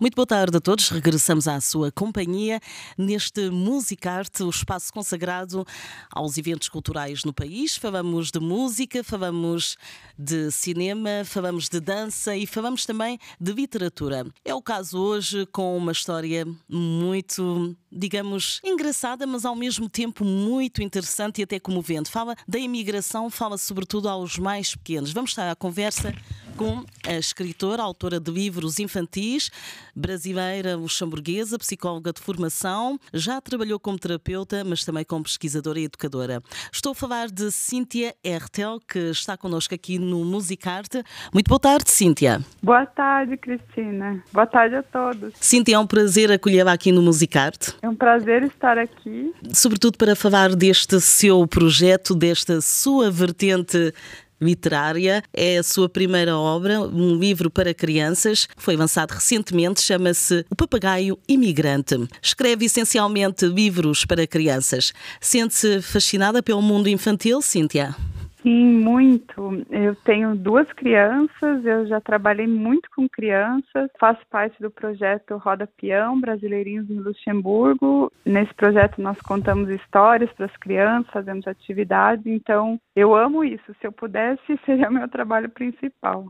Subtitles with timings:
[0.00, 0.88] Muito boa tarde a todos.
[0.88, 2.58] Regressamos à sua companhia
[2.96, 5.62] neste Musicarte, o espaço consagrado
[6.10, 7.76] aos eventos culturais no país.
[7.76, 9.76] Falamos de música, falamos
[10.18, 14.26] de cinema, falamos de dança e falamos também de literatura.
[14.42, 20.82] É o caso hoje com uma história muito, digamos, engraçada, mas ao mesmo tempo muito
[20.82, 22.10] interessante e até comovente.
[22.10, 25.12] Fala da imigração, fala sobretudo aos mais pequenos.
[25.12, 26.14] Vamos estar à conversa
[26.60, 29.50] com a escritora, autora de livros infantis,
[29.96, 36.42] brasileira luxemburguesa, psicóloga de formação, já trabalhou como terapeuta, mas também como pesquisadora e educadora.
[36.70, 41.02] Estou a falar de Cíntia Ertel, que está connosco aqui no Musicarte.
[41.32, 42.42] Muito boa tarde, Cíntia.
[42.62, 44.22] Boa tarde, Cristina.
[44.30, 45.32] Boa tarde a todos.
[45.40, 47.74] Cíntia, é um prazer acolhê-la aqui no Musicarte.
[47.80, 49.32] É um prazer estar aqui.
[49.54, 53.94] Sobretudo para falar deste seu projeto, desta sua vertente
[54.40, 55.22] literária.
[55.32, 61.18] É a sua primeira obra, um livro para crianças, foi lançado recentemente, chama-se O Papagaio
[61.28, 61.96] Imigrante.
[62.22, 64.92] Escreve essencialmente livros para crianças.
[65.20, 67.94] Sente-se fascinada pelo mundo infantil, Cíntia?
[68.42, 69.64] Sim, muito.
[69.70, 75.66] Eu tenho duas crianças, eu já trabalhei muito com crianças, faço parte do projeto Roda
[75.66, 78.10] Peão Brasileirinhos em Luxemburgo.
[78.24, 83.74] Nesse projeto nós contamos histórias para as crianças, fazemos atividades, então eu amo isso.
[83.80, 86.26] Se eu pudesse, seria meu trabalho principal.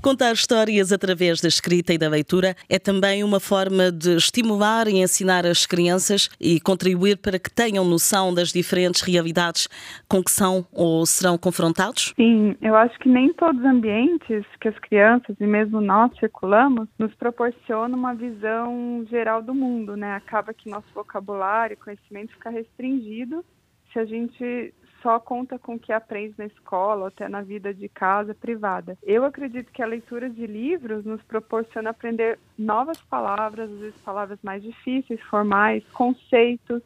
[0.00, 5.02] Contar histórias através da escrita e da leitura é também uma forma de estimular e
[5.02, 9.68] ensinar as crianças e contribuir para que tenham noção das diferentes realidades
[10.08, 12.14] com que são ou serão confrontados?
[12.14, 16.88] Sim, eu acho que nem todos os ambientes que as crianças e mesmo nós circulamos
[16.96, 20.14] nos proporcionam uma visão geral do mundo, né?
[20.14, 23.44] Acaba que nosso vocabulário conhecimento fica restringido
[23.92, 24.72] se a gente
[25.02, 28.96] só conta com o que aprende na escola até na vida de casa privada.
[29.02, 34.38] Eu acredito que a leitura de livros nos proporciona aprender novas palavras, às vezes palavras
[34.42, 36.82] mais difíceis, formais, conceitos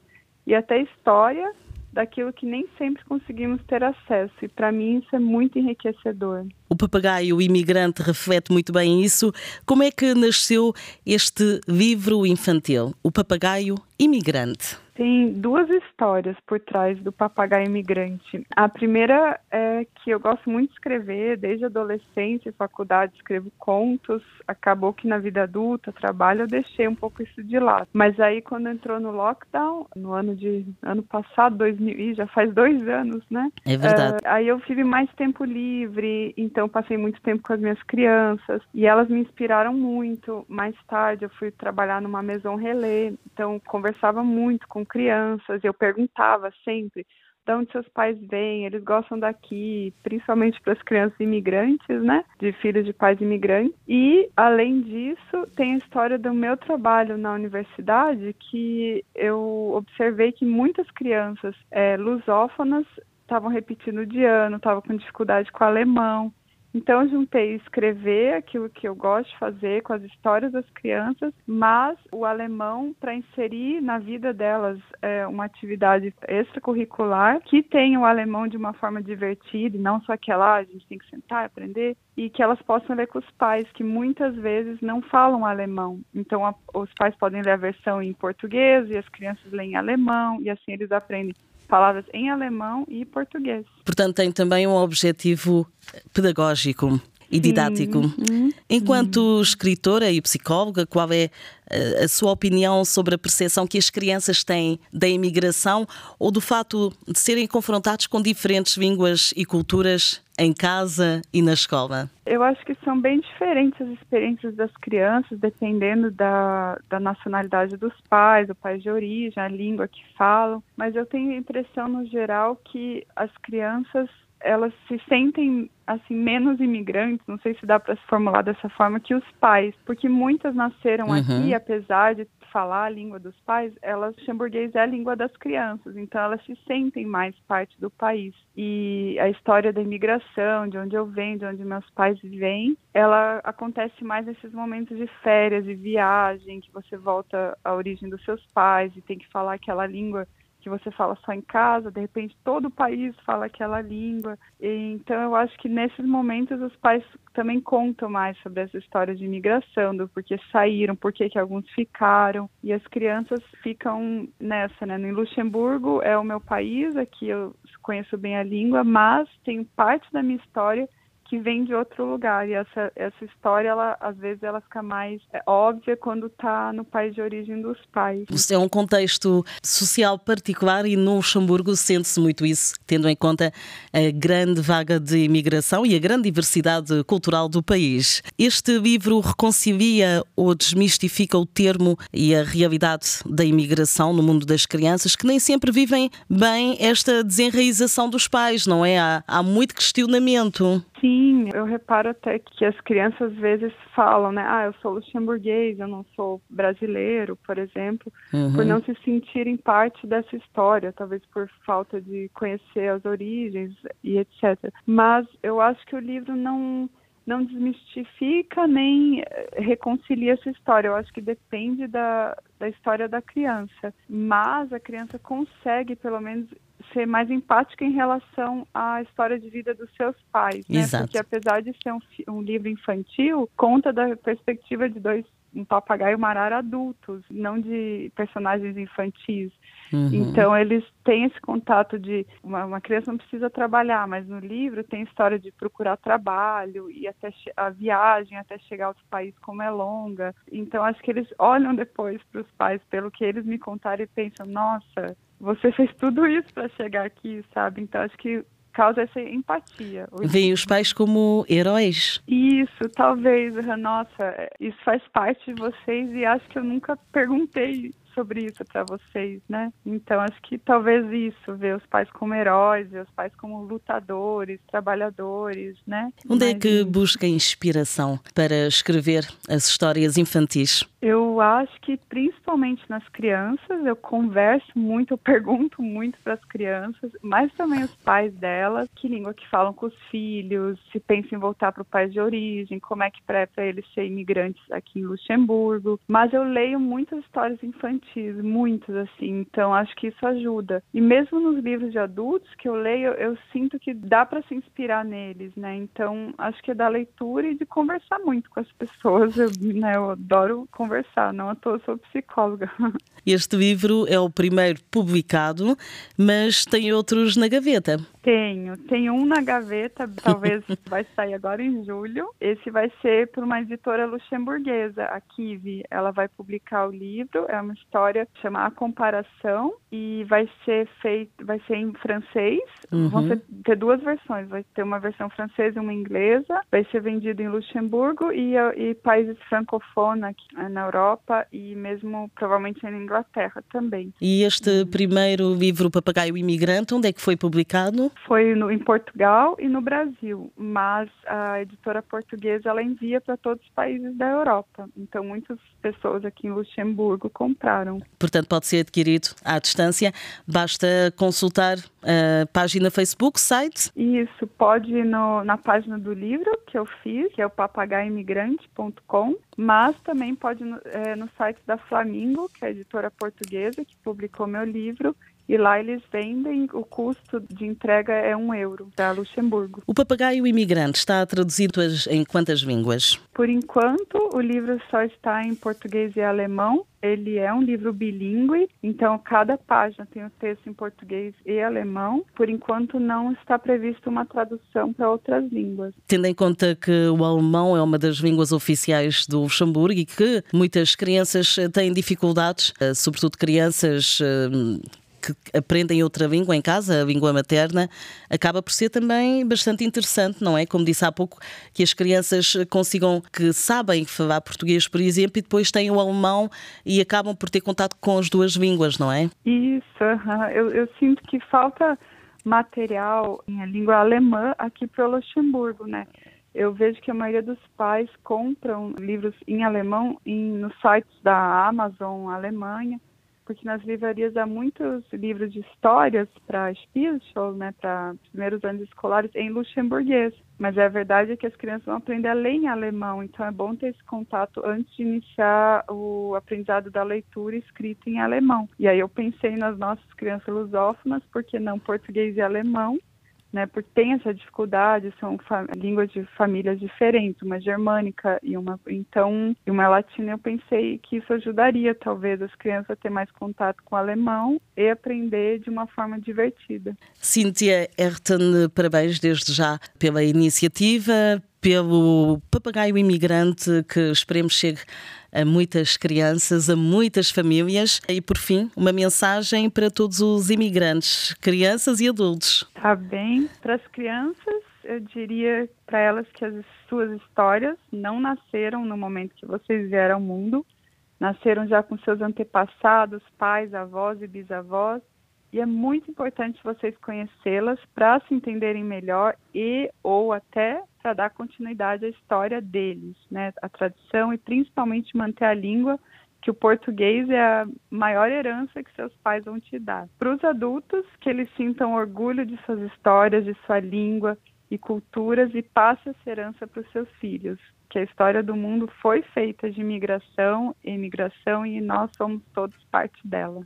[0.46, 1.52] e até história
[1.92, 4.32] daquilo que nem sempre conseguimos ter acesso.
[4.40, 6.46] E para mim isso é muito enriquecedor.
[6.68, 9.30] O papagaio imigrante reflete muito bem isso.
[9.66, 10.72] Como é que nasceu
[11.04, 14.81] este livro infantil, O Papagaio Imigrante?
[14.94, 18.46] Tem duas histórias por trás do papagaio imigrante.
[18.54, 24.22] A primeira é que eu gosto muito de escrever, desde adolescência e faculdade escrevo contos.
[24.46, 27.88] Acabou que na vida adulta, trabalho, eu deixei um pouco isso de lado.
[27.92, 32.86] Mas aí quando entrou no lockdown, no ano de ano passado, 2000, já faz dois
[32.86, 33.50] anos, né?
[33.64, 34.16] É verdade.
[34.16, 38.62] Uh, aí eu tive mais tempo livre, então passei muito tempo com as minhas crianças
[38.74, 40.44] e elas me inspiraram muito.
[40.48, 46.52] Mais tarde eu fui trabalhar numa maison relé, então conversava muito com crianças, eu perguntava
[46.64, 47.06] sempre
[47.44, 52.24] de onde seus pais vêm, eles gostam daqui, principalmente para as crianças imigrantes, né?
[52.38, 53.74] De filhos de pais imigrantes.
[53.88, 60.44] E, além disso, tem a história do meu trabalho na universidade, que eu observei que
[60.44, 62.86] muitas crianças é, lusófonas
[63.22, 66.32] estavam repetindo de ano, estavam com dificuldade com alemão.
[66.74, 71.98] Então, juntei escrever aquilo que eu gosto de fazer com as histórias das crianças, mas
[72.10, 78.48] o alemão para inserir na vida delas é, uma atividade extracurricular que tenha o alemão
[78.48, 81.46] de uma forma divertida e não só aquela, ah, a gente tem que sentar e
[81.46, 86.00] aprender, e que elas possam ler com os pais, que muitas vezes não falam alemão.
[86.14, 90.40] Então, a, os pais podem ler a versão em português e as crianças leem alemão,
[90.40, 91.34] e assim eles aprendem
[91.72, 93.64] palavras em alemão e português.
[93.82, 95.66] Portanto, tem também um objetivo
[96.12, 97.00] pedagógico
[97.32, 97.98] e didático.
[97.98, 98.50] Uhum.
[98.68, 101.30] Enquanto escritora e psicóloga, qual é
[101.70, 105.86] eh, a sua opinião sobre a percepção que as crianças têm da imigração
[106.18, 111.54] ou do fato de serem confrontados com diferentes línguas e culturas em casa e na
[111.54, 112.10] escola?
[112.26, 117.94] Eu acho que são bem diferentes as experiências das crianças, dependendo da, da nacionalidade dos
[118.08, 120.62] pais, do país de origem, a língua que falam.
[120.76, 124.08] Mas eu tenho a impressão, no geral, que as crianças
[124.42, 129.00] elas se sentem assim menos imigrantes, não sei se dá para se formular dessa forma
[129.00, 131.14] que os pais, porque muitas nasceram uhum.
[131.14, 135.96] aqui, apesar de falar a língua dos pais, elas luxemburguês é a língua das crianças,
[135.96, 138.34] então elas se sentem mais parte do país.
[138.54, 143.40] E a história da imigração, de onde eu venho, de onde meus pais vêm, ela
[143.42, 148.44] acontece mais nesses momentos de férias, de viagem, que você volta à origem dos seus
[148.54, 150.28] pais e tem que falar aquela língua
[150.62, 154.38] que você fala só em casa, de repente todo o país fala aquela língua.
[154.60, 157.04] E, então eu acho que nesses momentos os pais
[157.34, 162.48] também contam mais sobre essa história de imigração, do porquê saíram, porquê que alguns ficaram.
[162.62, 164.96] E as crianças ficam nessa, né?
[164.96, 170.10] No Luxemburgo é o meu país, aqui eu conheço bem a língua, mas tem parte
[170.12, 170.88] da minha história
[171.32, 172.46] que vem de outro lugar.
[172.46, 176.84] E essa, essa história, ela, às vezes, ela fica mais é, óbvia quando está no
[176.84, 178.26] país de origem dos pais.
[178.30, 183.50] Isso é um contexto social particular e no Luxemburgo sente-se muito isso, tendo em conta
[183.94, 188.22] a grande vaga de imigração e a grande diversidade cultural do país.
[188.38, 194.66] Este livro reconcilia ou desmistifica o termo e a realidade da imigração no mundo das
[194.66, 198.98] crianças, que nem sempre vivem bem esta desenraização dos pais, não é?
[198.98, 200.84] Há, há muito questionamento.
[201.02, 204.44] Sim, eu reparo até que as crianças às vezes falam, né?
[204.46, 208.52] Ah, eu sou luxemburguês, eu não sou brasileiro, por exemplo, uhum.
[208.54, 214.16] por não se sentirem parte dessa história, talvez por falta de conhecer as origens e
[214.16, 214.72] etc.
[214.86, 216.88] Mas eu acho que o livro não
[217.26, 220.88] não desmistifica nem eh, reconcilia essa história.
[220.88, 223.94] Eu acho que depende da, da história da criança.
[224.08, 226.48] Mas a criança consegue, pelo menos,
[226.92, 230.80] ser mais empática em relação à história de vida dos seus pais, né?
[230.80, 231.04] Exato.
[231.04, 235.24] Porque apesar de ser um, um livro infantil, conta da perspectiva de dois
[235.54, 239.52] um papagaio uma arara adultos, não de personagens infantis.
[239.92, 240.08] Uhum.
[240.12, 244.82] Então eles têm esse contato de uma, uma, criança não precisa trabalhar, mas no livro
[244.82, 249.70] tem história de procurar trabalho e até a viagem até chegar aos países como é
[249.70, 250.34] longa.
[250.50, 254.06] Então acho que eles olham depois para os pais pelo que eles me contaram e
[254.06, 257.82] pensam, nossa, você fez tudo isso para chegar aqui, sabe?
[257.82, 260.08] Então acho que causa essa empatia.
[260.22, 262.22] Veem os pais como heróis.
[262.26, 263.54] Isso, talvez.
[263.76, 268.84] Nossa, isso faz parte de vocês e acho que eu nunca perguntei sobre isso para
[268.84, 269.72] vocês, né?
[269.84, 274.60] Então acho que talvez isso, ver os pais como heróis, ver os pais como lutadores,
[274.70, 276.12] trabalhadores, né?
[276.28, 280.84] Onde é Mas, é que busca inspiração para escrever as histórias infantis?
[281.00, 287.10] Eu acho que principalmente nas crianças, eu converso muito, eu pergunto muito para as crianças,
[287.20, 291.40] mas também os pais delas, que língua que falam com os filhos, se pensam em
[291.40, 295.00] voltar para o país de origem, como é que é para eles ser imigrantes aqui
[295.00, 295.98] em Luxemburgo.
[296.06, 300.82] Mas eu leio muitas histórias infantis infantis, muitos assim, então acho que isso ajuda.
[300.92, 304.54] E mesmo nos livros de adultos que eu leio, eu sinto que dá para se
[304.54, 305.76] inspirar neles, né?
[305.76, 309.36] Então acho que é da leitura e de conversar muito com as pessoas.
[309.36, 312.70] Eu, né, eu adoro conversar, não à toa sou psicóloga.
[313.24, 315.76] Este livro é o primeiro publicado,
[316.18, 317.98] mas tem outros na gaveta.
[318.20, 322.28] Tenho, tenho um na gaveta, talvez vai sair agora em julho.
[322.40, 325.84] Esse vai ser por uma editora luxemburguesa, a Kiwi.
[325.88, 331.44] Ela vai publicar o livro, é uma história chama A Comparação e vai ser feito,
[331.44, 332.60] vai ser em francês.
[332.90, 333.08] Uhum.
[333.10, 336.62] Vão ser, ter duas versões, vai ter uma versão francesa e uma inglesa.
[336.70, 340.34] Vai ser vendido em Luxemburgo e, e países francófonos
[340.70, 344.12] na Europa e mesmo provavelmente na Inglaterra também.
[344.20, 348.10] E este primeiro livro Papagaio Imigrante, onde é que foi publicado?
[348.26, 353.62] Foi no, em Portugal e no Brasil, mas a editora portuguesa ela envia para todos
[353.62, 354.88] os países da Europa.
[354.96, 357.81] Então muitas pessoas aqui em Luxemburgo compraram.
[358.18, 360.12] Portanto, pode ser adquirido à distância.
[360.46, 363.90] Basta consultar a página Facebook, site?
[363.96, 369.36] Isso, pode ir no, na página do livro que eu fiz, que é o papagaimigrante.com,
[369.56, 373.96] mas também pode no, é, no site da Flamingo, que é a editora portuguesa que
[373.98, 375.14] publicou meu livro,
[375.48, 379.82] e lá eles vendem, o custo de entrega é um euro para Luxemburgo.
[379.86, 383.20] O Papagaio Imigrante está traduzido em quantas línguas?
[383.34, 386.84] Por enquanto, o livro só está em português e alemão.
[387.02, 392.24] Ele é um livro bilíngue, então cada página tem o texto em português e alemão.
[392.36, 395.92] Por enquanto, não está prevista uma tradução para outras línguas.
[396.06, 400.44] Tendo em conta que o alemão é uma das línguas oficiais do Luxemburgo e que
[400.54, 404.48] muitas crianças têm dificuldades, eh, sobretudo crianças eh,
[405.22, 407.88] que aprendem outra língua em casa, a língua materna,
[408.28, 410.66] acaba por ser também bastante interessante, não é?
[410.66, 411.38] Como disse há pouco,
[411.72, 416.50] que as crianças consigam, que sabem falar português, por exemplo, e depois têm o alemão
[416.84, 419.30] e acabam por ter contato com as duas línguas, não é?
[419.46, 420.04] Isso,
[420.52, 421.98] eu, eu sinto que falta
[422.44, 426.06] material em língua alemã aqui para o Luxemburgo, né?
[426.54, 431.66] Eu vejo que a maioria dos pais compram livros em alemão em, nos sites da
[431.68, 433.00] Amazon Alemanha
[433.44, 439.30] porque nas livrarias há muitos livros de histórias para Spielschule, né, para primeiros anos escolares,
[439.34, 440.34] em luxemburguês.
[440.58, 443.50] Mas a verdade é que as crianças vão aprender a ler em alemão, então é
[443.50, 448.68] bom ter esse contato antes de iniciar o aprendizado da leitura escrita em alemão.
[448.78, 452.98] E aí eu pensei nas nossas crianças lusófonas, porque não português e alemão,
[453.52, 455.38] né, porque tem essa dificuldade, são
[455.76, 460.32] línguas de famílias diferentes, uma germânica e uma então e uma latina.
[460.32, 464.60] Eu pensei que isso ajudaria talvez as crianças a ter mais contato com o alemão
[464.76, 466.96] e aprender de uma forma divertida.
[467.14, 474.80] Cíntia Erten, parabéns desde já pela iniciativa, pelo papagaio imigrante que esperemos chegue
[475.32, 478.00] a muitas crianças, a muitas famílias.
[478.08, 482.68] E, por fim, uma mensagem para todos os imigrantes, crianças e adultos.
[482.74, 483.48] Tá bem.
[483.62, 489.34] Para as crianças, eu diria para elas que as suas histórias não nasceram no momento
[489.36, 490.66] que vocês vieram ao mundo,
[491.20, 495.00] nasceram já com seus antepassados, pais, avós e bisavós,
[495.52, 501.30] e é muito importante vocês conhecê-las para se entenderem melhor e ou até para dar
[501.30, 503.52] continuidade à história deles, né?
[503.60, 505.98] A tradição e principalmente manter a língua,
[506.40, 510.08] que o português é a maior herança que seus pais vão te dar.
[510.18, 514.36] Para os adultos, que eles sintam orgulho de suas histórias, de sua língua
[514.70, 517.60] e culturas e passe essa herança para os seus filhos.
[517.88, 523.20] Que a história do mundo foi feita de migração, imigração e nós somos todos parte
[523.26, 523.62] dela.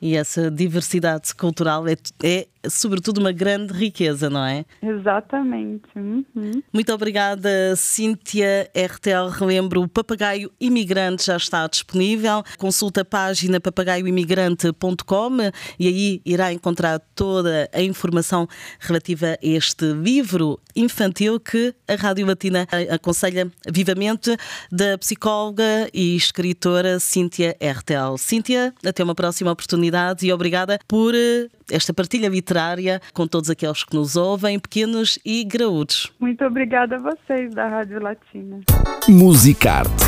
[0.00, 4.64] E essa diversidade cultural é, é, sobretudo, uma grande riqueza, não é?
[4.82, 5.84] Exatamente.
[5.94, 6.62] Uhum.
[6.72, 9.28] Muito obrigada, Cíntia RTL.
[9.30, 12.42] Relembro, o Papagaio Imigrante já está disponível.
[12.56, 15.30] Consulta a página papagaioimigrante.com
[15.78, 22.24] e aí irá encontrar toda a informação relativa a este livro infantil que a Rádio
[22.24, 24.34] Latina aconselha vivamente
[24.72, 28.16] da psicóloga e escritora Cíntia RTL.
[28.16, 29.89] Cíntia, até uma próxima oportunidade
[30.22, 35.44] e obrigada por eh, esta partilha literária com todos aqueles que nos ouvem, pequenos e
[35.44, 36.12] graúdos.
[36.18, 38.60] Muito obrigada a vocês da Rádio Latina.
[39.08, 40.04] Musicarte